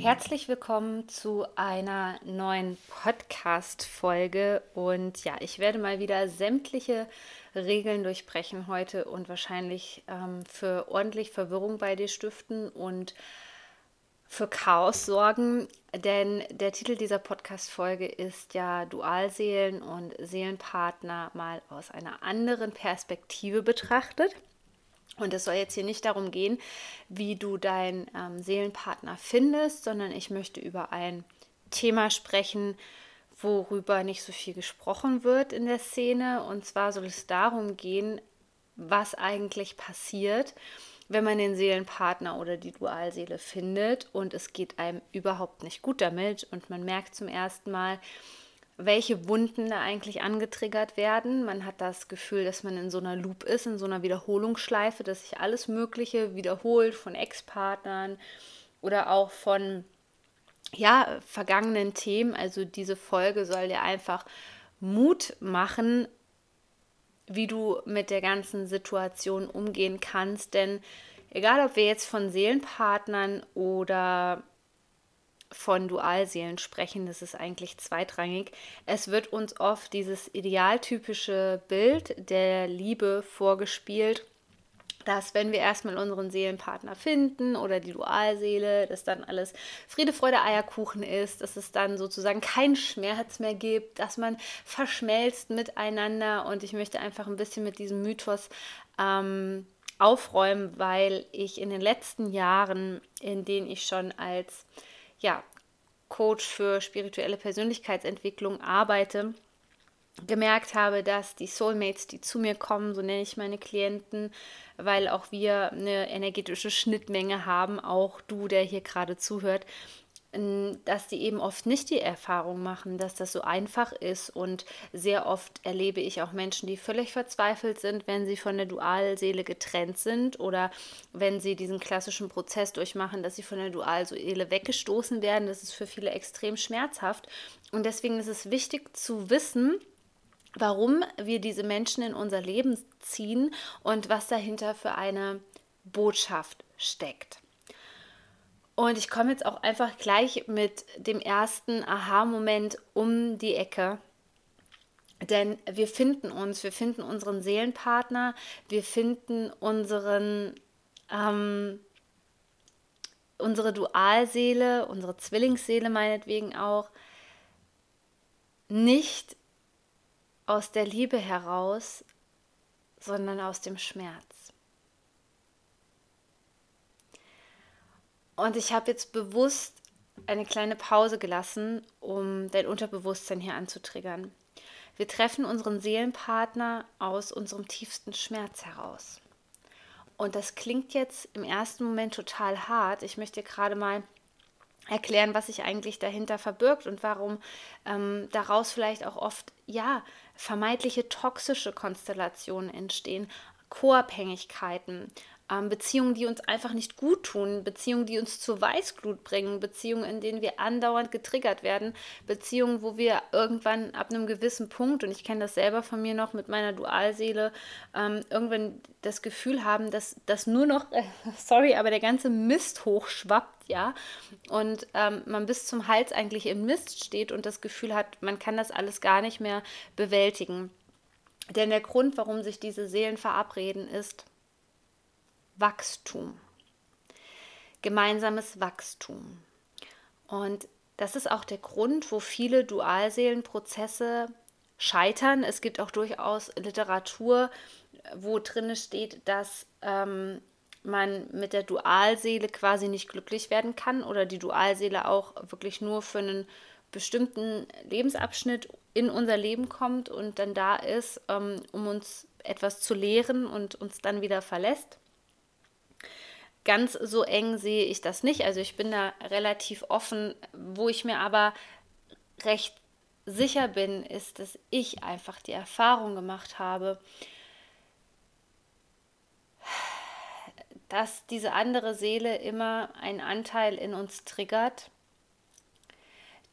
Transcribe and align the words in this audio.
Herzlich 0.00 0.46
willkommen 0.46 1.08
zu 1.08 1.44
einer 1.56 2.20
neuen 2.24 2.78
Podcast-Folge. 2.86 4.62
Und 4.72 5.24
ja, 5.24 5.34
ich 5.40 5.58
werde 5.58 5.80
mal 5.80 5.98
wieder 5.98 6.28
sämtliche 6.28 7.08
Regeln 7.52 8.04
durchbrechen 8.04 8.68
heute 8.68 9.06
und 9.06 9.28
wahrscheinlich 9.28 10.04
ähm, 10.06 10.44
für 10.46 10.86
ordentlich 10.88 11.32
Verwirrung 11.32 11.78
bei 11.78 11.96
dir 11.96 12.06
stiften 12.06 12.68
und 12.68 13.16
für 14.24 14.46
Chaos 14.46 15.04
sorgen. 15.04 15.66
Denn 15.92 16.44
der 16.52 16.70
Titel 16.70 16.94
dieser 16.94 17.18
Podcast-Folge 17.18 18.06
ist 18.06 18.54
ja 18.54 18.84
Dualseelen 18.84 19.82
und 19.82 20.14
Seelenpartner 20.20 21.32
mal 21.34 21.60
aus 21.70 21.90
einer 21.90 22.22
anderen 22.22 22.70
Perspektive 22.70 23.64
betrachtet. 23.64 24.36
Und 25.16 25.34
es 25.34 25.44
soll 25.44 25.54
jetzt 25.54 25.74
hier 25.74 25.84
nicht 25.84 26.04
darum 26.04 26.30
gehen, 26.30 26.58
wie 27.08 27.36
du 27.36 27.56
deinen 27.56 28.06
ähm, 28.14 28.40
Seelenpartner 28.40 29.16
findest, 29.16 29.84
sondern 29.84 30.12
ich 30.12 30.30
möchte 30.30 30.60
über 30.60 30.92
ein 30.92 31.24
Thema 31.70 32.10
sprechen, 32.10 32.76
worüber 33.40 34.04
nicht 34.04 34.22
so 34.22 34.32
viel 34.32 34.54
gesprochen 34.54 35.24
wird 35.24 35.52
in 35.52 35.66
der 35.66 35.78
Szene. 35.78 36.44
Und 36.44 36.64
zwar 36.64 36.92
soll 36.92 37.06
es 37.06 37.26
darum 37.26 37.76
gehen, 37.76 38.20
was 38.76 39.14
eigentlich 39.14 39.76
passiert, 39.76 40.54
wenn 41.08 41.24
man 41.24 41.38
den 41.38 41.56
Seelenpartner 41.56 42.38
oder 42.38 42.56
die 42.56 42.72
Dualseele 42.72 43.38
findet 43.38 44.08
und 44.12 44.34
es 44.34 44.52
geht 44.52 44.78
einem 44.78 45.00
überhaupt 45.12 45.62
nicht 45.62 45.82
gut 45.82 46.00
damit 46.00 46.46
und 46.52 46.70
man 46.70 46.84
merkt 46.84 47.14
zum 47.14 47.28
ersten 47.28 47.70
Mal, 47.70 47.98
welche 48.78 49.28
Wunden 49.28 49.68
da 49.68 49.80
eigentlich 49.80 50.22
angetriggert 50.22 50.96
werden. 50.96 51.44
Man 51.44 51.66
hat 51.66 51.80
das 51.80 52.06
Gefühl, 52.06 52.44
dass 52.44 52.62
man 52.62 52.76
in 52.76 52.90
so 52.90 52.98
einer 52.98 53.16
Loop 53.16 53.42
ist, 53.42 53.66
in 53.66 53.76
so 53.76 53.84
einer 53.84 54.02
Wiederholungsschleife, 54.02 55.02
dass 55.02 55.22
sich 55.22 55.40
alles 55.40 55.66
Mögliche 55.66 56.36
wiederholt 56.36 56.94
von 56.94 57.16
Ex-Partnern 57.16 58.18
oder 58.80 59.10
auch 59.10 59.32
von 59.32 59.84
ja, 60.74 61.18
vergangenen 61.26 61.92
Themen. 61.92 62.34
Also 62.34 62.64
diese 62.64 62.94
Folge 62.94 63.44
soll 63.46 63.66
dir 63.66 63.82
einfach 63.82 64.24
Mut 64.78 65.34
machen, 65.40 66.06
wie 67.26 67.48
du 67.48 67.80
mit 67.84 68.10
der 68.10 68.20
ganzen 68.20 68.68
Situation 68.68 69.50
umgehen 69.50 69.98
kannst. 69.98 70.54
Denn 70.54 70.80
egal, 71.30 71.66
ob 71.66 71.74
wir 71.74 71.84
jetzt 71.84 72.06
von 72.06 72.30
Seelenpartnern 72.30 73.44
oder 73.54 74.44
von 75.50 75.88
Dualseelen 75.88 76.58
sprechen, 76.58 77.06
das 77.06 77.22
ist 77.22 77.34
eigentlich 77.34 77.78
zweitrangig. 77.78 78.52
Es 78.86 79.08
wird 79.08 79.28
uns 79.28 79.58
oft 79.60 79.92
dieses 79.92 80.32
idealtypische 80.34 81.62
Bild 81.68 82.14
der 82.30 82.68
Liebe 82.68 83.22
vorgespielt, 83.22 84.24
dass 85.04 85.32
wenn 85.32 85.52
wir 85.52 85.60
erstmal 85.60 85.96
unseren 85.96 86.30
Seelenpartner 86.30 86.94
finden 86.94 87.56
oder 87.56 87.80
die 87.80 87.92
Dualseele, 87.92 88.86
dass 88.86 89.04
dann 89.04 89.24
alles 89.24 89.54
Friede, 89.86 90.12
Freude, 90.12 90.42
Eierkuchen 90.42 91.02
ist, 91.02 91.40
dass 91.40 91.56
es 91.56 91.72
dann 91.72 91.96
sozusagen 91.96 92.42
keinen 92.42 92.76
Schmerz 92.76 93.38
mehr 93.38 93.54
gibt, 93.54 94.00
dass 94.00 94.18
man 94.18 94.36
verschmelzt 94.66 95.48
miteinander 95.48 96.44
und 96.46 96.62
ich 96.62 96.74
möchte 96.74 97.00
einfach 97.00 97.26
ein 97.26 97.36
bisschen 97.36 97.64
mit 97.64 97.78
diesem 97.78 98.02
Mythos 98.02 98.50
ähm, 98.98 99.66
aufräumen, 99.98 100.78
weil 100.78 101.24
ich 101.32 101.58
in 101.58 101.70
den 101.70 101.80
letzten 101.80 102.30
Jahren, 102.30 103.00
in 103.20 103.46
denen 103.46 103.66
ich 103.66 103.86
schon 103.86 104.12
als 104.12 104.66
ja, 105.18 105.42
Coach 106.08 106.46
für 106.46 106.80
spirituelle 106.80 107.36
Persönlichkeitsentwicklung 107.36 108.60
arbeite, 108.60 109.34
gemerkt 110.26 110.74
habe, 110.74 111.02
dass 111.02 111.36
die 111.36 111.46
Soulmates, 111.46 112.06
die 112.06 112.20
zu 112.20 112.38
mir 112.38 112.54
kommen, 112.54 112.94
so 112.94 113.02
nenne 113.02 113.22
ich 113.22 113.36
meine 113.36 113.58
Klienten, 113.58 114.32
weil 114.76 115.08
auch 115.08 115.30
wir 115.30 115.72
eine 115.72 116.10
energetische 116.10 116.70
Schnittmenge 116.70 117.46
haben, 117.46 117.78
auch 117.78 118.20
du, 118.22 118.48
der 118.48 118.62
hier 118.62 118.80
gerade 118.80 119.16
zuhört, 119.16 119.64
dass 120.32 121.08
die 121.08 121.22
eben 121.22 121.40
oft 121.40 121.64
nicht 121.64 121.88
die 121.88 122.00
Erfahrung 122.00 122.62
machen, 122.62 122.98
dass 122.98 123.14
das 123.14 123.32
so 123.32 123.40
einfach 123.40 123.92
ist. 123.92 124.28
Und 124.28 124.66
sehr 124.92 125.24
oft 125.24 125.60
erlebe 125.64 126.00
ich 126.00 126.20
auch 126.20 126.32
Menschen, 126.32 126.66
die 126.66 126.76
völlig 126.76 127.12
verzweifelt 127.12 127.80
sind, 127.80 128.06
wenn 128.06 128.26
sie 128.26 128.36
von 128.36 128.58
der 128.58 128.66
Dualseele 128.66 129.42
getrennt 129.42 129.96
sind 129.96 130.38
oder 130.38 130.70
wenn 131.14 131.40
sie 131.40 131.56
diesen 131.56 131.80
klassischen 131.80 132.28
Prozess 132.28 132.74
durchmachen, 132.74 133.22
dass 133.22 133.36
sie 133.36 133.42
von 133.42 133.56
der 133.56 133.70
Dualseele 133.70 134.50
weggestoßen 134.50 135.22
werden. 135.22 135.48
Das 135.48 135.62
ist 135.62 135.72
für 135.72 135.86
viele 135.86 136.10
extrem 136.10 136.58
schmerzhaft. 136.58 137.26
Und 137.72 137.86
deswegen 137.86 138.18
ist 138.18 138.28
es 138.28 138.50
wichtig 138.50 138.94
zu 138.94 139.30
wissen, 139.30 139.80
warum 140.54 141.04
wir 141.16 141.40
diese 141.40 141.62
Menschen 141.62 142.02
in 142.02 142.12
unser 142.12 142.42
Leben 142.42 142.76
ziehen 143.00 143.54
und 143.82 144.10
was 144.10 144.28
dahinter 144.28 144.74
für 144.74 144.94
eine 144.94 145.40
Botschaft 145.84 146.64
steckt. 146.76 147.40
Und 148.78 148.96
ich 148.96 149.10
komme 149.10 149.32
jetzt 149.32 149.44
auch 149.44 149.60
einfach 149.64 149.96
gleich 149.96 150.46
mit 150.46 150.84
dem 150.96 151.18
ersten 151.18 151.82
Aha-Moment 151.82 152.78
um 152.94 153.36
die 153.36 153.56
Ecke. 153.56 153.98
Denn 155.20 155.58
wir 155.68 155.88
finden 155.88 156.30
uns, 156.30 156.62
wir 156.62 156.70
finden 156.70 157.02
unseren 157.02 157.42
Seelenpartner, 157.42 158.36
wir 158.68 158.84
finden 158.84 159.50
unseren, 159.58 160.54
ähm, 161.10 161.80
unsere 163.36 163.72
Dualseele, 163.72 164.86
unsere 164.86 165.16
Zwillingsseele 165.16 165.90
meinetwegen 165.90 166.54
auch, 166.54 166.88
nicht 168.68 169.34
aus 170.46 170.70
der 170.70 170.86
Liebe 170.86 171.18
heraus, 171.18 172.04
sondern 173.00 173.40
aus 173.40 173.60
dem 173.60 173.76
Schmerz. 173.76 174.37
Und 178.38 178.56
ich 178.56 178.72
habe 178.72 178.88
jetzt 178.88 179.10
bewusst 179.10 179.74
eine 180.28 180.46
kleine 180.46 180.76
Pause 180.76 181.18
gelassen, 181.18 181.84
um 181.98 182.48
dein 182.52 182.68
Unterbewusstsein 182.68 183.40
hier 183.40 183.54
anzutriggern. 183.54 184.30
Wir 184.96 185.08
treffen 185.08 185.44
unseren 185.44 185.80
Seelenpartner 185.80 186.84
aus 187.00 187.32
unserem 187.32 187.66
tiefsten 187.66 188.12
Schmerz 188.12 188.64
heraus. 188.64 189.20
Und 190.16 190.36
das 190.36 190.54
klingt 190.54 190.94
jetzt 190.94 191.28
im 191.32 191.42
ersten 191.42 191.82
Moment 191.82 192.14
total 192.14 192.68
hart. 192.68 193.02
Ich 193.02 193.16
möchte 193.16 193.42
gerade 193.42 193.74
mal 193.74 194.04
erklären, 194.88 195.34
was 195.34 195.46
sich 195.46 195.64
eigentlich 195.64 195.98
dahinter 195.98 196.38
verbirgt 196.38 196.86
und 196.86 197.02
warum 197.02 197.42
ähm, 197.86 198.28
daraus 198.30 198.70
vielleicht 198.70 199.04
auch 199.04 199.16
oft, 199.16 199.52
ja, 199.66 200.04
vermeintliche 200.36 201.08
toxische 201.08 201.72
Konstellationen 201.72 202.72
entstehen, 202.72 203.28
Co-Abhängigkeiten, 203.68 205.10
ähm, 205.50 205.68
Beziehungen, 205.68 206.14
die 206.14 206.26
uns 206.26 206.40
einfach 206.40 206.72
nicht 206.72 206.96
gut 206.96 207.24
tun, 207.24 207.64
Beziehungen, 207.64 208.06
die 208.06 208.18
uns 208.18 208.40
zur 208.40 208.60
Weißglut 208.60 209.24
bringen, 209.24 209.60
Beziehungen, 209.60 210.04
in 210.04 210.20
denen 210.20 210.42
wir 210.42 210.60
andauernd 210.60 211.10
getriggert 211.10 211.62
werden, 211.62 211.94
Beziehungen, 212.26 212.82
wo 212.82 212.96
wir 212.96 213.22
irgendwann 213.32 213.94
ab 213.94 214.10
einem 214.10 214.26
gewissen 214.26 214.68
Punkt, 214.68 215.04
und 215.04 215.10
ich 215.10 215.24
kenne 215.24 215.40
das 215.40 215.54
selber 215.54 215.82
von 215.82 216.02
mir 216.02 216.14
noch 216.14 216.32
mit 216.32 216.48
meiner 216.48 216.72
Dualseele, 216.72 217.52
ähm, 217.94 218.20
irgendwann 218.30 218.80
das 219.02 219.22
Gefühl 219.22 219.64
haben, 219.64 219.90
dass 219.90 220.16
das 220.26 220.46
nur 220.46 220.66
noch, 220.66 220.90
äh, 220.92 221.02
sorry, 221.36 221.74
aber 221.74 221.90
der 221.90 222.00
ganze 222.00 222.30
Mist 222.30 222.84
hochschwappt, 222.84 223.68
ja, 223.68 223.94
und 224.48 224.86
ähm, 224.94 225.22
man 225.26 225.46
bis 225.46 225.66
zum 225.66 225.88
Hals 225.88 226.12
eigentlich 226.12 226.46
im 226.46 226.64
Mist 226.64 227.04
steht 227.04 227.32
und 227.32 227.44
das 227.44 227.60
Gefühl 227.60 227.94
hat, 227.94 228.16
man 228.22 228.38
kann 228.38 228.56
das 228.56 228.70
alles 228.70 229.00
gar 229.00 229.20
nicht 229.20 229.40
mehr 229.40 229.62
bewältigen. 229.94 230.70
Denn 231.50 231.70
der 231.70 231.80
Grund, 231.80 232.16
warum 232.16 232.42
sich 232.42 232.60
diese 232.60 232.88
Seelen 232.88 233.16
verabreden, 233.16 233.88
ist, 233.88 234.24
Wachstum. 235.58 236.40
Gemeinsames 237.82 238.60
Wachstum. 238.60 239.42
Und 240.26 240.68
das 240.96 241.16
ist 241.16 241.30
auch 241.30 241.44
der 241.44 241.58
Grund, 241.58 242.10
wo 242.10 242.20
viele 242.20 242.64
Dualseelenprozesse 242.64 244.26
scheitern. 244.78 245.44
Es 245.44 245.60
gibt 245.60 245.80
auch 245.80 245.90
durchaus 245.90 246.50
Literatur, 246.56 247.50
wo 248.16 248.38
drin 248.38 248.74
steht, 248.76 249.26
dass 249.26 249.66
ähm, 249.82 250.40
man 250.82 251.28
mit 251.32 251.52
der 251.52 251.62
Dualseele 251.62 252.48
quasi 252.48 252.88
nicht 252.88 253.08
glücklich 253.08 253.50
werden 253.50 253.76
kann 253.76 254.02
oder 254.02 254.26
die 254.26 254.38
Dualseele 254.38 255.06
auch 255.06 255.34
wirklich 255.50 255.80
nur 255.80 256.02
für 256.02 256.18
einen 256.18 256.46
bestimmten 256.90 257.66
Lebensabschnitt 257.88 258.68
in 258.94 259.10
unser 259.10 259.36
Leben 259.36 259.68
kommt 259.68 260.08
und 260.08 260.38
dann 260.38 260.54
da 260.54 260.76
ist, 260.76 261.20
ähm, 261.28 261.62
um 261.72 261.86
uns 261.86 262.26
etwas 262.42 262.80
zu 262.80 262.94
lehren 262.94 263.46
und 263.46 263.74
uns 263.74 263.98
dann 263.98 264.22
wieder 264.22 264.42
verlässt. 264.42 264.98
Ganz 266.64 266.92
so 266.92 267.22
eng 267.22 267.58
sehe 267.58 267.84
ich 267.84 268.00
das 268.00 268.22
nicht. 268.22 268.44
Also 268.44 268.60
ich 268.60 268.76
bin 268.76 268.90
da 268.90 269.14
relativ 269.22 269.84
offen. 269.88 270.34
Wo 270.52 270.88
ich 270.88 271.04
mir 271.04 271.18
aber 271.18 271.54
recht 272.44 272.74
sicher 273.26 273.68
bin, 273.68 274.04
ist, 274.04 274.38
dass 274.38 274.58
ich 274.70 275.02
einfach 275.02 275.40
die 275.40 275.52
Erfahrung 275.52 276.14
gemacht 276.14 276.58
habe, 276.58 276.98
dass 280.88 281.26
diese 281.26 281.52
andere 281.52 281.94
Seele 281.94 282.36
immer 282.38 282.90
einen 283.00 283.20
Anteil 283.20 283.74
in 283.74 283.94
uns 283.94 284.24
triggert, 284.24 284.90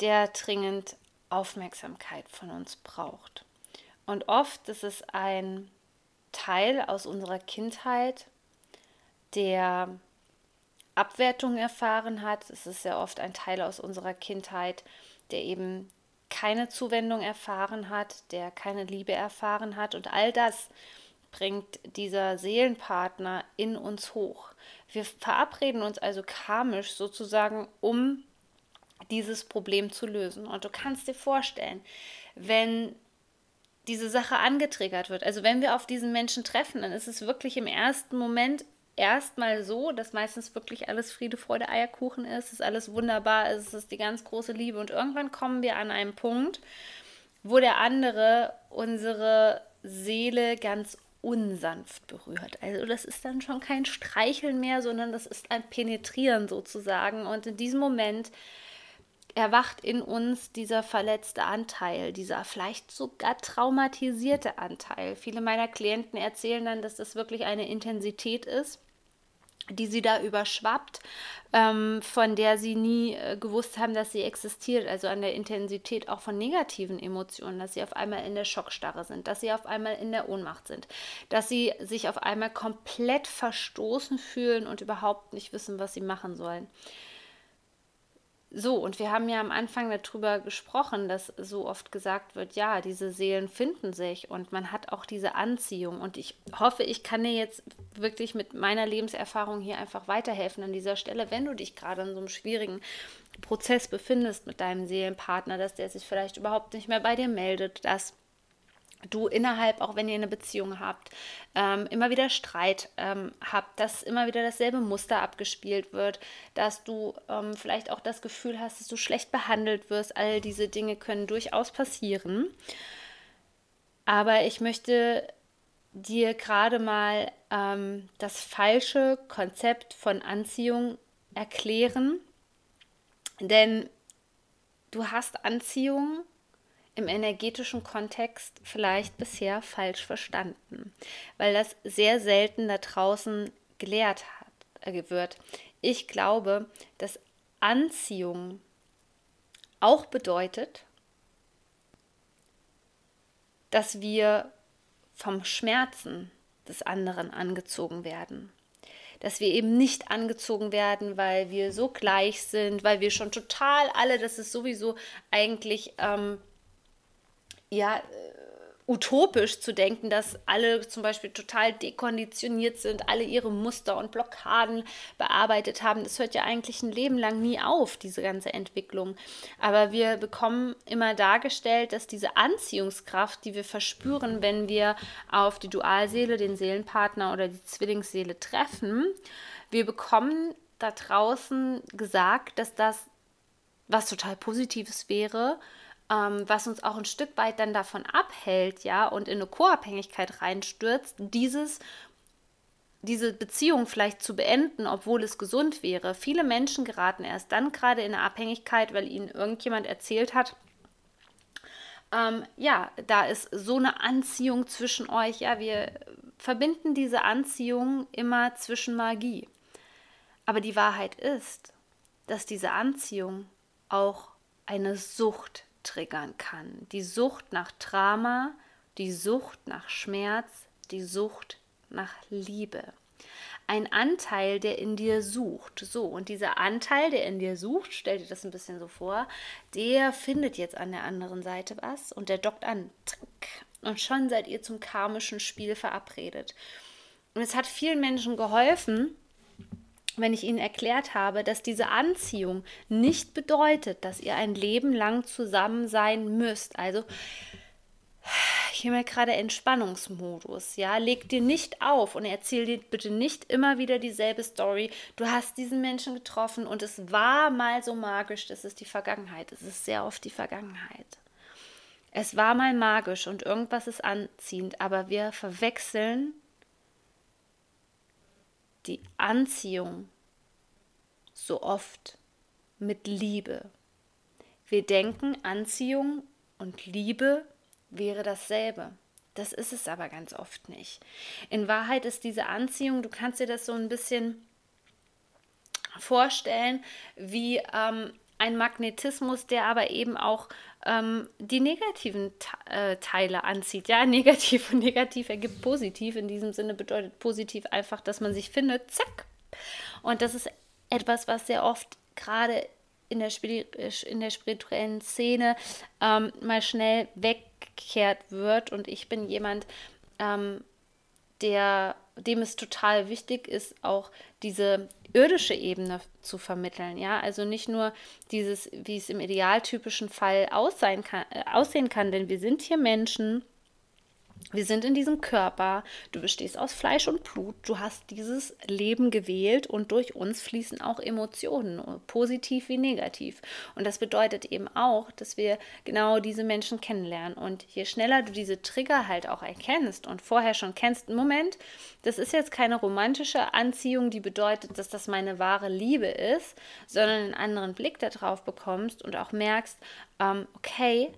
der 0.01 0.27
dringend 0.27 0.97
Aufmerksamkeit 1.29 2.29
von 2.29 2.51
uns 2.51 2.75
braucht. 2.75 3.45
Und 4.05 4.27
oft 4.27 4.67
ist 4.69 4.83
es 4.83 5.03
ein 5.13 5.71
Teil 6.31 6.81
aus 6.81 7.05
unserer 7.05 7.39
Kindheit, 7.39 8.27
der 9.35 9.99
Abwertung 10.95 11.57
erfahren 11.57 12.21
hat. 12.21 12.49
Es 12.49 12.65
ist 12.65 12.83
sehr 12.83 12.97
oft 12.97 13.19
ein 13.19 13.33
Teil 13.33 13.61
aus 13.61 13.79
unserer 13.79 14.13
Kindheit, 14.13 14.83
der 15.31 15.43
eben 15.43 15.91
keine 16.29 16.69
Zuwendung 16.69 17.21
erfahren 17.21 17.89
hat, 17.89 18.31
der 18.31 18.51
keine 18.51 18.85
Liebe 18.85 19.13
erfahren 19.13 19.75
hat. 19.75 19.93
Und 19.93 20.11
all 20.11 20.31
das 20.31 20.69
bringt 21.31 21.79
dieser 21.97 22.37
Seelenpartner 22.37 23.43
in 23.57 23.75
uns 23.75 24.15
hoch. 24.15 24.49
Wir 24.91 25.03
verabreden 25.03 25.81
uns 25.81 25.97
also 25.97 26.23
karmisch 26.25 26.93
sozusagen, 26.93 27.67
um 27.81 28.23
dieses 29.11 29.43
Problem 29.43 29.91
zu 29.91 30.07
lösen. 30.07 30.47
Und 30.47 30.63
du 30.63 30.69
kannst 30.69 31.07
dir 31.07 31.13
vorstellen, 31.13 31.81
wenn 32.35 32.95
diese 33.87 34.09
Sache 34.09 34.37
angetriggert 34.37 35.09
wird, 35.09 35.23
also 35.23 35.43
wenn 35.43 35.61
wir 35.61 35.75
auf 35.75 35.85
diesen 35.85 36.11
Menschen 36.11 36.43
treffen, 36.43 36.81
dann 36.81 36.91
ist 36.91 37.07
es 37.07 37.21
wirklich 37.21 37.57
im 37.57 37.67
ersten 37.67 38.17
Moment 38.17 38.65
erstmal 38.95 39.63
so, 39.63 39.91
dass 39.91 40.13
meistens 40.13 40.55
wirklich 40.55 40.89
alles 40.89 41.11
Friede, 41.11 41.37
Freude, 41.37 41.69
Eierkuchen 41.69 42.25
ist, 42.25 42.53
ist 42.53 42.61
alles 42.61 42.91
wunderbar, 42.91 43.49
es 43.51 43.73
ist 43.73 43.91
die 43.91 43.97
ganz 43.97 44.23
große 44.23 44.53
Liebe 44.53 44.79
und 44.79 44.89
irgendwann 44.89 45.31
kommen 45.31 45.61
wir 45.61 45.75
an 45.77 45.91
einen 45.91 46.13
Punkt, 46.13 46.61
wo 47.43 47.59
der 47.59 47.77
andere 47.77 48.53
unsere 48.69 49.61
Seele 49.83 50.57
ganz 50.57 50.97
unsanft 51.21 52.05
berührt. 52.07 52.61
Also 52.61 52.85
das 52.85 53.03
ist 53.03 53.25
dann 53.25 53.41
schon 53.41 53.59
kein 53.59 53.85
Streicheln 53.85 54.59
mehr, 54.59 54.81
sondern 54.81 55.11
das 55.11 55.25
ist 55.25 55.49
ein 55.51 55.63
Penetrieren 55.63 56.47
sozusagen 56.47 57.25
und 57.25 57.47
in 57.47 57.57
diesem 57.57 57.79
Moment 57.79 58.31
erwacht 59.33 59.81
in 59.81 60.01
uns 60.01 60.51
dieser 60.53 60.81
verletzte 60.81 61.43
Anteil, 61.43 62.13
dieser 62.13 62.45
vielleicht 62.45 62.89
sogar 62.89 63.37
traumatisierte 63.37 64.57
Anteil. 64.59 65.15
Viele 65.17 65.41
meiner 65.41 65.67
Klienten 65.67 66.17
erzählen 66.17 66.63
dann, 66.63 66.81
dass 66.81 66.95
das 66.95 67.15
wirklich 67.15 67.43
eine 67.43 67.67
Intensität 67.67 68.45
ist, 68.45 68.79
die 69.69 69.87
sie 69.87 70.01
da 70.01 70.21
überschwappt, 70.21 70.99
ähm, 71.53 72.01
von 72.01 72.35
der 72.35 72.57
sie 72.57 72.75
nie 72.75 73.15
äh, 73.15 73.37
gewusst 73.37 73.77
haben, 73.77 73.93
dass 73.93 74.11
sie 74.11 74.21
existiert, 74.21 74.87
also 74.87 75.07
an 75.07 75.21
der 75.21 75.33
Intensität 75.33 76.09
auch 76.09 76.19
von 76.19 76.37
negativen 76.37 76.99
Emotionen, 76.99 77.59
dass 77.59 77.73
sie 77.73 77.83
auf 77.83 77.93
einmal 77.93 78.25
in 78.25 78.35
der 78.35 78.45
Schockstarre 78.45 79.03
sind, 79.03 79.27
dass 79.27 79.41
sie 79.41 79.51
auf 79.51 79.65
einmal 79.65 79.95
in 79.95 80.11
der 80.11 80.29
Ohnmacht 80.29 80.67
sind, 80.67 80.87
dass 81.29 81.49
sie 81.49 81.73
sich 81.79 82.09
auf 82.09 82.17
einmal 82.17 82.51
komplett 82.51 83.27
verstoßen 83.27 84.17
fühlen 84.17 84.67
und 84.67 84.81
überhaupt 84.81 85.33
nicht 85.33 85.53
wissen, 85.53 85.79
was 85.79 85.93
sie 85.93 86.01
machen 86.01 86.35
sollen. 86.35 86.67
So, 88.57 88.75
und 88.75 88.99
wir 88.99 89.11
haben 89.11 89.27
ja 89.27 89.41
am 89.41 89.51
Anfang 89.51 89.89
darüber 89.89 90.39
gesprochen, 90.39 91.09
dass 91.09 91.33
so 91.35 91.67
oft 91.67 91.91
gesagt 91.91 92.37
wird, 92.37 92.53
ja, 92.55 92.79
diese 92.79 93.11
Seelen 93.11 93.49
finden 93.49 93.91
sich 93.91 94.31
und 94.31 94.53
man 94.53 94.71
hat 94.71 94.93
auch 94.93 95.05
diese 95.05 95.35
Anziehung. 95.35 95.99
Und 95.99 96.15
ich 96.15 96.35
hoffe, 96.57 96.83
ich 96.83 97.03
kann 97.03 97.25
dir 97.25 97.33
jetzt 97.33 97.63
wirklich 97.95 98.33
mit 98.33 98.53
meiner 98.53 98.85
Lebenserfahrung 98.85 99.59
hier 99.59 99.77
einfach 99.77 100.07
weiterhelfen 100.07 100.63
an 100.63 100.71
dieser 100.71 100.95
Stelle, 100.95 101.29
wenn 101.31 101.43
du 101.43 101.53
dich 101.53 101.75
gerade 101.75 102.03
in 102.03 102.13
so 102.13 102.17
einem 102.19 102.29
schwierigen 102.29 102.79
Prozess 103.41 103.89
befindest 103.89 104.47
mit 104.47 104.61
deinem 104.61 104.87
Seelenpartner, 104.87 105.57
dass 105.57 105.75
der 105.75 105.89
sich 105.89 106.05
vielleicht 106.05 106.37
überhaupt 106.37 106.73
nicht 106.73 106.87
mehr 106.87 107.01
bei 107.01 107.17
dir 107.17 107.27
meldet, 107.27 107.83
dass 107.83 108.13
du 109.09 109.27
innerhalb, 109.27 109.81
auch 109.81 109.95
wenn 109.95 110.09
ihr 110.09 110.15
eine 110.15 110.27
Beziehung 110.27 110.79
habt, 110.79 111.09
ähm, 111.53 111.87
immer 111.89 112.09
wieder 112.09 112.29
Streit 112.29 112.89
ähm, 112.97 113.31
habt, 113.41 113.79
dass 113.79 114.03
immer 114.03 114.27
wieder 114.27 114.43
dasselbe 114.43 114.79
Muster 114.79 115.21
abgespielt 115.21 115.93
wird, 115.93 116.19
dass 116.53 116.83
du 116.83 117.13
ähm, 117.29 117.53
vielleicht 117.55 117.91
auch 117.91 117.99
das 117.99 118.21
Gefühl 118.21 118.59
hast, 118.59 118.79
dass 118.79 118.87
du 118.87 118.97
schlecht 118.97 119.31
behandelt 119.31 119.89
wirst. 119.89 120.17
All 120.17 120.41
diese 120.41 120.67
Dinge 120.67 120.95
können 120.95 121.27
durchaus 121.27 121.71
passieren. 121.71 122.47
Aber 124.05 124.43
ich 124.43 124.61
möchte 124.61 125.27
dir 125.93 126.33
gerade 126.33 126.79
mal 126.79 127.31
ähm, 127.49 128.09
das 128.17 128.41
falsche 128.41 129.17
Konzept 129.27 129.93
von 129.93 130.21
Anziehung 130.21 130.97
erklären. 131.33 132.19
Denn 133.39 133.89
du 134.91 135.07
hast 135.07 135.43
Anziehung 135.45 136.23
im 136.95 137.07
energetischen 137.09 137.83
Kontext 137.83 138.59
vielleicht 138.63 139.17
bisher 139.17 139.61
falsch 139.61 140.05
verstanden, 140.05 140.93
weil 141.37 141.53
das 141.53 141.75
sehr 141.83 142.19
selten 142.19 142.67
da 142.67 142.77
draußen 142.77 143.51
gelehrt 143.77 144.23
hat, 144.39 144.93
äh, 144.93 145.03
wird. 145.09 145.37
Ich 145.81 146.07
glaube, 146.07 146.69
dass 146.97 147.19
Anziehung 147.59 148.61
auch 149.79 150.05
bedeutet, 150.05 150.85
dass 153.71 153.99
wir 153.99 154.51
vom 155.13 155.43
Schmerzen 155.43 156.31
des 156.67 156.81
anderen 156.81 157.31
angezogen 157.31 158.03
werden. 158.03 158.51
Dass 159.19 159.39
wir 159.39 159.47
eben 159.47 159.77
nicht 159.77 160.11
angezogen 160.11 160.71
werden, 160.71 161.17
weil 161.17 161.49
wir 161.49 161.71
so 161.71 161.89
gleich 161.89 162.43
sind, 162.43 162.83
weil 162.83 162.99
wir 162.99 163.11
schon 163.11 163.31
total 163.31 163.89
alle, 163.93 164.17
das 164.17 164.39
ist 164.39 164.51
sowieso 164.51 164.95
eigentlich 165.31 165.93
ähm, 165.97 166.39
ja, 167.75 167.97
äh, 167.97 168.01
utopisch 168.87 169.61
zu 169.61 169.73
denken, 169.73 170.11
dass 170.11 170.37
alle 170.45 170.87
zum 170.87 171.01
Beispiel 171.01 171.31
total 171.31 171.73
dekonditioniert 171.73 172.77
sind, 172.77 173.09
alle 173.09 173.23
ihre 173.23 173.51
Muster 173.51 173.97
und 173.97 174.11
Blockaden 174.11 174.83
bearbeitet 175.17 175.81
haben. 175.81 176.03
Das 176.03 176.19
hört 176.19 176.35
ja 176.35 176.43
eigentlich 176.43 176.83
ein 176.83 176.91
Leben 176.91 177.17
lang 177.17 177.41
nie 177.41 177.59
auf, 177.59 177.97
diese 177.97 178.21
ganze 178.21 178.53
Entwicklung. 178.53 179.15
Aber 179.59 179.91
wir 179.91 180.17
bekommen 180.17 180.75
immer 180.85 181.15
dargestellt, 181.15 181.93
dass 181.93 182.05
diese 182.05 182.37
Anziehungskraft, 182.37 183.43
die 183.43 183.55
wir 183.55 183.63
verspüren, 183.63 184.43
wenn 184.43 184.69
wir 184.69 184.95
auf 185.31 185.57
die 185.57 185.69
Dualseele, 185.69 186.37
den 186.37 186.55
Seelenpartner 186.55 187.33
oder 187.33 187.47
die 187.47 187.63
Zwillingsseele 187.63 188.39
treffen, 188.39 189.05
wir 189.71 189.87
bekommen 189.87 190.53
da 190.77 190.91
draußen 190.91 191.81
gesagt, 191.93 192.59
dass 192.59 192.75
das 192.75 193.05
was 193.87 194.09
total 194.09 194.35
Positives 194.35 195.09
wäre, 195.09 195.59
ähm, 196.11 196.47
was 196.47 196.67
uns 196.67 196.83
auch 196.83 196.97
ein 196.97 197.05
Stück 197.05 197.35
weit 197.37 197.59
dann 197.59 197.73
davon 197.73 198.05
abhält, 198.05 198.83
ja, 198.83 199.07
und 199.07 199.27
in 199.27 199.37
eine 199.37 199.47
Co-Abhängigkeit 199.47 200.41
reinstürzt, 200.41 201.15
dieses 201.19 201.79
diese 203.05 203.33
Beziehung 203.33 203.85
vielleicht 203.85 204.23
zu 204.23 204.35
beenden, 204.35 204.87
obwohl 204.87 205.23
es 205.23 205.37
gesund 205.37 205.83
wäre. 205.83 206.15
Viele 206.15 206.43
Menschen 206.43 206.85
geraten 206.85 207.23
erst 207.23 207.51
dann 207.51 207.71
gerade 207.71 208.01
in 208.01 208.13
eine 208.13 208.23
Abhängigkeit, 208.23 208.93
weil 208.95 209.07
ihnen 209.07 209.29
irgendjemand 209.29 209.85
erzählt 209.85 210.33
hat, 210.33 210.55
ähm, 212.11 212.45
ja, 212.57 212.91
da 213.07 213.25
ist 213.25 213.49
so 213.51 213.77
eine 213.77 214.01
Anziehung 214.01 214.67
zwischen 214.67 215.09
euch. 215.09 215.39
Ja, 215.39 215.59
wir 215.59 215.91
verbinden 216.37 216.93
diese 216.93 217.23
Anziehung 217.23 218.07
immer 218.11 218.55
zwischen 218.55 218.95
Magie. 218.95 219.47
Aber 220.45 220.61
die 220.61 220.75
Wahrheit 220.75 221.15
ist, 221.15 221.73
dass 222.27 222.45
diese 222.45 222.71
Anziehung 222.71 223.47
auch 223.89 224.29
eine 224.65 224.95
Sucht 224.95 225.64
triggern 225.85 226.37
kann. 226.37 226.87
Die 226.91 227.03
Sucht 227.03 227.53
nach 227.53 227.71
Drama, 227.73 228.53
die 228.97 229.11
Sucht 229.11 229.67
nach 229.67 229.89
Schmerz, 229.89 230.67
die 230.91 231.03
Sucht 231.03 231.57
nach 231.89 232.13
Liebe. 232.29 232.83
Ein 233.67 233.91
Anteil, 233.91 234.59
der 234.59 234.77
in 234.77 234.95
dir 234.95 235.23
sucht. 235.23 235.79
So, 235.79 236.05
und 236.05 236.29
dieser 236.29 236.57
Anteil, 236.57 237.09
der 237.09 237.25
in 237.25 237.39
dir 237.39 237.57
sucht, 237.57 237.93
stell 237.93 238.19
dir 238.19 238.27
das 238.27 238.45
ein 238.45 238.51
bisschen 238.51 238.79
so 238.79 238.87
vor, 238.87 239.27
der 239.73 240.13
findet 240.13 240.57
jetzt 240.57 240.77
an 240.77 240.91
der 240.91 241.03
anderen 241.03 241.41
Seite 241.41 241.75
was 241.81 242.11
und 242.11 242.29
der 242.29 242.37
dockt 242.37 242.63
an. 242.63 242.91
Und 243.81 243.99
schon 243.99 244.29
seid 244.29 244.47
ihr 244.47 244.61
zum 244.61 244.79
karmischen 244.79 245.39
Spiel 245.39 245.75
verabredet. 245.75 246.53
Und 247.33 247.41
es 247.41 247.55
hat 247.55 247.65
vielen 247.65 247.99
Menschen 247.99 248.37
geholfen, 248.37 249.15
wenn 250.17 250.33
ich 250.33 250.43
Ihnen 250.43 250.57
erklärt 250.57 251.13
habe, 251.13 251.43
dass 251.43 251.61
diese 251.61 251.87
Anziehung 251.87 252.63
nicht 252.89 253.33
bedeutet, 253.33 254.03
dass 254.05 254.19
ihr 254.19 254.35
ein 254.35 254.55
Leben 254.55 254.93
lang 254.93 255.25
zusammen 255.25 255.87
sein 255.87 256.37
müsst. 256.37 256.77
Also 256.79 257.03
hier 258.71 258.91
mal 258.91 259.03
gerade 259.03 259.33
Entspannungsmodus, 259.33 260.75
ja, 260.75 260.97
leg 260.97 261.29
dir 261.29 261.41
nicht 261.41 261.81
auf 261.81 262.15
und 262.15 262.25
erzähl 262.25 262.65
dir 262.65 262.77
bitte 262.77 263.09
nicht 263.09 263.51
immer 263.51 263.77
wieder 263.77 263.99
dieselbe 263.99 264.43
Story. 264.43 264.91
Du 265.15 265.25
hast 265.25 265.57
diesen 265.57 265.81
Menschen 265.81 266.15
getroffen 266.15 266.67
und 266.67 266.83
es 266.83 267.11
war 267.11 267.49
mal 267.49 267.83
so 267.83 267.95
magisch, 267.95 268.47
das 268.47 268.65
ist 268.65 268.79
die 268.79 268.85
Vergangenheit. 268.85 269.51
Es 269.51 269.61
ist 269.61 269.85
sehr 269.85 270.05
oft 270.05 270.23
die 270.23 270.29
Vergangenheit. 270.29 271.05
Es 272.11 272.35
war 272.35 272.55
mal 272.55 272.73
magisch 272.73 273.27
und 273.27 273.43
irgendwas 273.43 273.87
ist 273.87 274.03
anziehend, 274.03 274.79
aber 274.81 275.09
wir 275.09 275.31
verwechseln 275.31 276.33
die 278.87 279.01
Anziehung 279.17 280.09
so 281.33 281.61
oft 281.61 282.17
mit 282.79 283.07
Liebe. 283.07 283.69
Wir 284.67 284.85
denken, 284.85 285.37
Anziehung 285.43 286.23
und 286.57 286.85
Liebe 286.85 287.45
wäre 287.89 288.23
dasselbe. 288.23 288.93
Das 289.33 289.51
ist 289.51 289.73
es 289.73 289.87
aber 289.87 290.09
ganz 290.09 290.33
oft 290.33 290.69
nicht. 290.69 291.05
In 291.49 291.67
Wahrheit 291.67 292.05
ist 292.05 292.23
diese 292.23 292.47
Anziehung, 292.47 293.03
du 293.03 293.09
kannst 293.09 293.39
dir 293.39 293.47
das 293.47 293.65
so 293.65 293.73
ein 293.73 293.89
bisschen 293.89 294.47
vorstellen, 295.99 296.83
wie 297.15 297.61
ähm, 297.73 298.13
ein 298.45 298.57
Magnetismus, 298.57 299.47
der 299.47 299.65
aber 299.65 299.89
eben 299.89 300.17
auch 300.17 300.47
ähm, 300.85 301.27
die 301.39 301.59
negativen 301.59 302.31
äh, 302.69 302.97
Teile 302.97 303.43
anzieht. 303.43 303.87
Ja, 303.87 304.05
negativ 304.05 304.71
und 304.71 304.79
negativ 304.79 305.29
ergibt 305.29 305.61
positiv. 305.61 306.15
In 306.15 306.27
diesem 306.27 306.53
Sinne 306.53 306.75
bedeutet 306.75 307.17
positiv 307.19 307.65
einfach, 307.71 308.01
dass 308.01 308.21
man 308.21 308.33
sich 308.33 308.51
findet, 308.51 308.91
zack. 308.91 309.25
Und 310.03 310.21
das 310.21 310.35
ist 310.35 310.49
etwas, 310.89 311.27
was 311.27 311.47
sehr 311.47 311.63
oft 311.63 311.97
gerade 312.15 312.67
in 313.09 313.19
der, 313.19 313.29
in 314.05 314.19
der 314.19 314.29
spirituellen 314.29 315.01
Szene 315.01 315.55
ähm, 316.01 316.31
mal 316.41 316.61
schnell 316.61 317.07
weggekehrt 317.15 318.19
wird. 318.29 318.71
Und 318.71 318.87
ich 318.87 319.09
bin 319.09 319.27
jemand, 319.27 319.65
ähm, 320.19 320.63
der, 321.41 321.95
dem 322.17 322.41
es 322.41 322.55
total 322.55 323.09
wichtig 323.09 323.47
ist, 323.47 323.75
auch 323.81 324.11
diese 324.43 324.89
irdische 325.13 325.53
Ebene 325.53 326.01
zu 326.21 326.37
vermitteln. 326.37 326.97
Ja, 326.97 327.19
also 327.19 327.45
nicht 327.45 327.69
nur 327.69 327.93
dieses, 328.31 328.69
wie 328.71 328.97
es 328.97 329.09
im 329.09 329.19
idealtypischen 329.19 330.09
Fall 330.09 330.47
aussehen 330.51 331.03
kann, 331.03 331.25
äh, 331.29 331.43
aussehen 331.51 331.89
kann, 331.89 332.11
denn 332.11 332.29
wir 332.29 332.39
sind 332.39 332.61
hier 332.61 332.77
Menschen 332.77 333.43
wir 334.51 334.65
sind 334.65 334.85
in 334.85 334.93
diesem 334.93 335.21
Körper, 335.21 335.83
du 336.11 336.21
bestehst 336.21 336.57
aus 336.57 336.73
Fleisch 336.73 337.07
und 337.07 337.23
Blut, 337.23 337.55
du 337.63 337.79
hast 337.79 338.09
dieses 338.11 338.55
Leben 338.67 339.09
gewählt 339.09 339.67
und 339.67 339.91
durch 339.91 340.15
uns 340.15 340.41
fließen 340.41 340.81
auch 340.81 340.99
Emotionen, 340.99 341.81
positiv 342.07 342.69
wie 342.69 342.77
negativ. 342.77 343.41
Und 343.73 343.85
das 343.85 343.97
bedeutet 343.97 344.45
eben 344.45 344.67
auch, 344.75 345.11
dass 345.11 345.35
wir 345.35 345.57
genau 345.83 346.19
diese 346.19 346.43
Menschen 346.43 346.79
kennenlernen. 346.79 347.35
Und 347.35 347.63
je 347.63 347.85
schneller 347.85 348.21
du 348.21 348.31
diese 348.31 348.61
Trigger 348.61 349.07
halt 349.07 349.27
auch 349.27 349.41
erkennst 349.41 350.05
und 350.05 350.21
vorher 350.21 350.53
schon 350.53 350.75
kennst, 350.75 351.09
Moment, 351.09 351.57
das 352.03 352.19
ist 352.19 352.31
jetzt 352.31 352.51
keine 352.51 352.75
romantische 352.75 353.53
Anziehung, 353.53 354.11
die 354.11 354.19
bedeutet, 354.19 354.77
dass 354.77 354.89
das 354.89 355.07
meine 355.07 355.39
wahre 355.39 355.69
Liebe 355.69 356.07
ist, 356.07 356.55
sondern 356.85 357.21
einen 357.21 357.33
anderen 357.33 357.73
Blick 357.73 357.97
darauf 357.97 358.43
bekommst 358.43 359.03
und 359.03 359.15
auch 359.15 359.31
merkst, 359.31 359.77
ähm, 360.19 360.47
okay, 360.53 361.11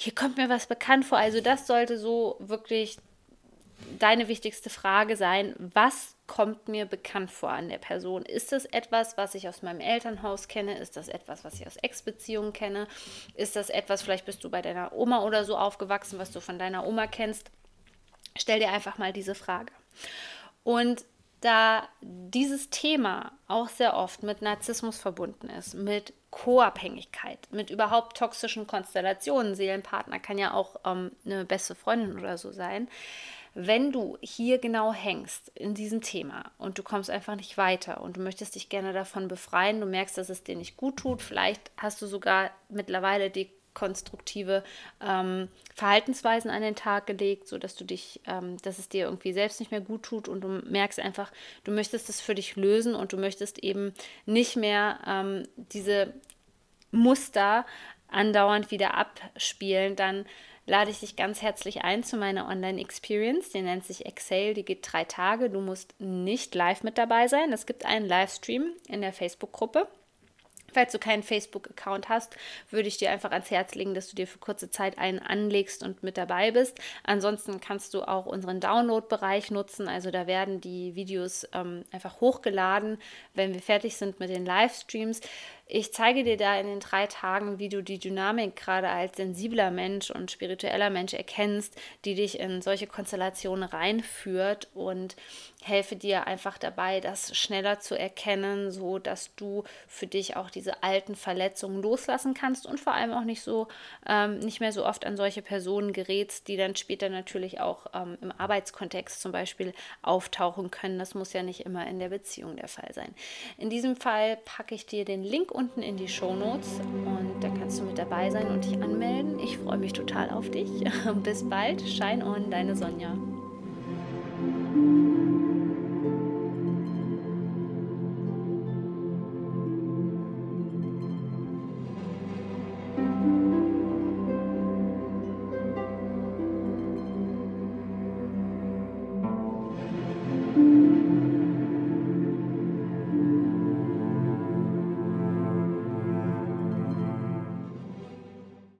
hier 0.00 0.14
kommt 0.14 0.38
mir 0.38 0.48
was 0.48 0.66
bekannt 0.66 1.04
vor. 1.04 1.18
Also 1.18 1.42
das 1.42 1.66
sollte 1.66 1.98
so 1.98 2.36
wirklich 2.38 2.96
deine 3.98 4.28
wichtigste 4.28 4.70
Frage 4.70 5.14
sein. 5.14 5.54
Was 5.58 6.16
kommt 6.26 6.68
mir 6.68 6.86
bekannt 6.86 7.30
vor 7.30 7.50
an 7.50 7.68
der 7.68 7.76
Person? 7.76 8.22
Ist 8.22 8.50
das 8.52 8.64
etwas, 8.64 9.18
was 9.18 9.34
ich 9.34 9.46
aus 9.46 9.60
meinem 9.60 9.80
Elternhaus 9.80 10.48
kenne? 10.48 10.78
Ist 10.78 10.96
das 10.96 11.08
etwas, 11.08 11.44
was 11.44 11.60
ich 11.60 11.66
aus 11.66 11.76
Ex-Beziehungen 11.76 12.54
kenne? 12.54 12.88
Ist 13.34 13.56
das 13.56 13.68
etwas, 13.68 14.00
vielleicht 14.00 14.24
bist 14.24 14.42
du 14.42 14.48
bei 14.48 14.62
deiner 14.62 14.94
Oma 14.94 15.22
oder 15.22 15.44
so 15.44 15.58
aufgewachsen, 15.58 16.18
was 16.18 16.30
du 16.30 16.40
von 16.40 16.58
deiner 16.58 16.86
Oma 16.86 17.06
kennst? 17.06 17.50
Stell 18.38 18.58
dir 18.58 18.70
einfach 18.70 18.96
mal 18.96 19.12
diese 19.12 19.34
Frage. 19.34 19.70
Und 20.62 21.04
da 21.40 21.88
dieses 22.00 22.70
Thema 22.70 23.32
auch 23.48 23.68
sehr 23.68 23.96
oft 23.96 24.22
mit 24.22 24.42
Narzissmus 24.42 24.98
verbunden 24.98 25.48
ist, 25.48 25.74
mit 25.74 26.12
Co-Abhängigkeit, 26.30 27.48
mit 27.50 27.70
überhaupt 27.70 28.16
toxischen 28.16 28.66
Konstellationen. 28.66 29.54
Seelenpartner 29.54 30.18
kann 30.18 30.38
ja 30.38 30.52
auch 30.52 30.76
ähm, 30.84 31.12
eine 31.24 31.44
beste 31.44 31.74
Freundin 31.74 32.18
oder 32.18 32.38
so 32.38 32.52
sein. 32.52 32.88
Wenn 33.54 33.90
du 33.90 34.16
hier 34.20 34.58
genau 34.58 34.92
hängst 34.92 35.48
in 35.56 35.74
diesem 35.74 36.02
Thema 36.02 36.52
und 36.56 36.78
du 36.78 36.84
kommst 36.84 37.10
einfach 37.10 37.34
nicht 37.34 37.58
weiter 37.58 38.00
und 38.00 38.16
du 38.16 38.20
möchtest 38.20 38.54
dich 38.54 38.68
gerne 38.68 38.92
davon 38.92 39.26
befreien, 39.26 39.80
du 39.80 39.86
merkst, 39.86 40.16
dass 40.18 40.28
es 40.28 40.44
dir 40.44 40.54
nicht 40.54 40.76
gut 40.76 40.98
tut, 40.98 41.20
vielleicht 41.20 41.72
hast 41.76 42.00
du 42.00 42.06
sogar 42.06 42.50
mittlerweile 42.68 43.28
die 43.28 43.50
konstruktive 43.74 44.64
ähm, 45.00 45.48
Verhaltensweisen 45.74 46.50
an 46.50 46.62
den 46.62 46.74
Tag 46.74 47.06
gelegt, 47.06 47.48
sodass 47.48 47.76
du 47.76 47.84
dich, 47.84 48.20
ähm, 48.26 48.56
dass 48.62 48.78
es 48.78 48.88
dir 48.88 49.04
irgendwie 49.04 49.32
selbst 49.32 49.60
nicht 49.60 49.70
mehr 49.70 49.80
gut 49.80 50.02
tut 50.02 50.28
und 50.28 50.40
du 50.40 50.48
merkst 50.48 51.00
einfach, 51.00 51.32
du 51.64 51.70
möchtest 51.70 52.08
es 52.08 52.20
für 52.20 52.34
dich 52.34 52.56
lösen 52.56 52.94
und 52.94 53.12
du 53.12 53.16
möchtest 53.16 53.58
eben 53.58 53.94
nicht 54.26 54.56
mehr 54.56 54.98
ähm, 55.06 55.48
diese 55.56 56.14
Muster 56.90 57.64
andauernd 58.08 58.70
wieder 58.70 58.94
abspielen, 58.94 59.96
dann 59.96 60.26
lade 60.66 60.90
ich 60.90 61.00
dich 61.00 61.16
ganz 61.16 61.42
herzlich 61.42 61.82
ein 61.82 62.04
zu 62.04 62.16
meiner 62.16 62.48
Online-Experience. 62.48 63.50
Die 63.50 63.62
nennt 63.62 63.84
sich 63.84 64.06
Exhale, 64.06 64.54
die 64.54 64.64
geht 64.64 64.86
drei 64.90 65.04
Tage. 65.04 65.50
Du 65.50 65.60
musst 65.60 65.94
nicht 65.98 66.54
live 66.54 66.82
mit 66.82 66.98
dabei 66.98 67.28
sein. 67.28 67.52
Es 67.52 67.66
gibt 67.66 67.84
einen 67.84 68.06
Livestream 68.06 68.72
in 68.88 69.00
der 69.00 69.12
Facebook-Gruppe. 69.12 69.88
Falls 70.72 70.92
du 70.92 70.98
keinen 70.98 71.22
Facebook-Account 71.22 72.08
hast, 72.08 72.36
würde 72.70 72.88
ich 72.88 72.96
dir 72.98 73.10
einfach 73.10 73.30
ans 73.30 73.50
Herz 73.50 73.74
legen, 73.74 73.94
dass 73.94 74.08
du 74.08 74.16
dir 74.16 74.26
für 74.26 74.38
kurze 74.38 74.70
Zeit 74.70 74.98
einen 74.98 75.18
anlegst 75.18 75.82
und 75.82 76.02
mit 76.02 76.16
dabei 76.16 76.50
bist. 76.50 76.78
Ansonsten 77.04 77.60
kannst 77.60 77.94
du 77.94 78.02
auch 78.02 78.26
unseren 78.26 78.60
Download-Bereich 78.60 79.50
nutzen. 79.50 79.88
Also 79.88 80.10
da 80.10 80.26
werden 80.26 80.60
die 80.60 80.94
Videos 80.94 81.46
ähm, 81.52 81.84
einfach 81.92 82.20
hochgeladen, 82.20 82.98
wenn 83.34 83.54
wir 83.54 83.62
fertig 83.62 83.96
sind 83.96 84.20
mit 84.20 84.30
den 84.30 84.44
Livestreams. 84.44 85.20
Ich 85.72 85.92
zeige 85.92 86.24
dir 86.24 86.36
da 86.36 86.58
in 86.58 86.66
den 86.66 86.80
drei 86.80 87.06
Tagen, 87.06 87.60
wie 87.60 87.68
du 87.68 87.80
die 87.80 88.00
Dynamik 88.00 88.56
gerade 88.56 88.88
als 88.88 89.16
sensibler 89.16 89.70
Mensch 89.70 90.10
und 90.10 90.32
spiritueller 90.32 90.90
Mensch 90.90 91.14
erkennst, 91.14 91.80
die 92.04 92.16
dich 92.16 92.40
in 92.40 92.60
solche 92.60 92.88
Konstellationen 92.88 93.62
reinführt 93.62 94.66
und 94.74 95.14
helfe 95.62 95.94
dir 95.94 96.26
einfach 96.26 96.58
dabei, 96.58 96.98
das 96.98 97.36
schneller 97.36 97.78
zu 97.78 97.96
erkennen, 97.96 98.72
so 98.72 98.98
dass 98.98 99.32
du 99.36 99.62
für 99.86 100.08
dich 100.08 100.34
auch 100.34 100.50
diese 100.50 100.82
alten 100.82 101.14
Verletzungen 101.14 101.82
loslassen 101.82 102.34
kannst 102.34 102.66
und 102.66 102.80
vor 102.80 102.94
allem 102.94 103.12
auch 103.12 103.24
nicht 103.24 103.42
so 103.42 103.68
ähm, 104.08 104.40
nicht 104.40 104.58
mehr 104.58 104.72
so 104.72 104.84
oft 104.84 105.06
an 105.06 105.16
solche 105.16 105.42
Personen 105.42 105.92
gerätst, 105.92 106.48
die 106.48 106.56
dann 106.56 106.74
später 106.74 107.10
natürlich 107.10 107.60
auch 107.60 107.86
ähm, 107.94 108.18
im 108.22 108.32
Arbeitskontext 108.32 109.20
zum 109.20 109.30
Beispiel 109.30 109.72
auftauchen 110.02 110.72
können. 110.72 110.98
Das 110.98 111.14
muss 111.14 111.32
ja 111.32 111.44
nicht 111.44 111.60
immer 111.60 111.86
in 111.86 112.00
der 112.00 112.08
Beziehung 112.08 112.56
der 112.56 112.68
Fall 112.68 112.92
sein. 112.92 113.14
In 113.56 113.70
diesem 113.70 113.94
Fall 113.94 114.36
packe 114.44 114.74
ich 114.74 114.86
dir 114.86 115.04
den 115.04 115.22
Link 115.22 115.52
unten 115.60 115.82
in 115.82 115.96
die 115.96 116.08
Show 116.08 116.34
Notes 116.34 116.80
und 117.04 117.44
da 117.44 117.50
kannst 117.50 117.80
du 117.80 117.84
mit 117.84 117.98
dabei 117.98 118.30
sein 118.30 118.46
und 118.46 118.64
dich 118.64 118.80
anmelden. 118.82 119.38
Ich 119.38 119.58
freue 119.58 119.76
mich 119.76 119.92
total 119.92 120.30
auf 120.30 120.50
dich. 120.50 120.70
Bis 121.22 121.48
bald. 121.48 121.82
Shine 121.82 122.24
on, 122.24 122.50
deine 122.50 122.74
Sonja. 122.74 123.14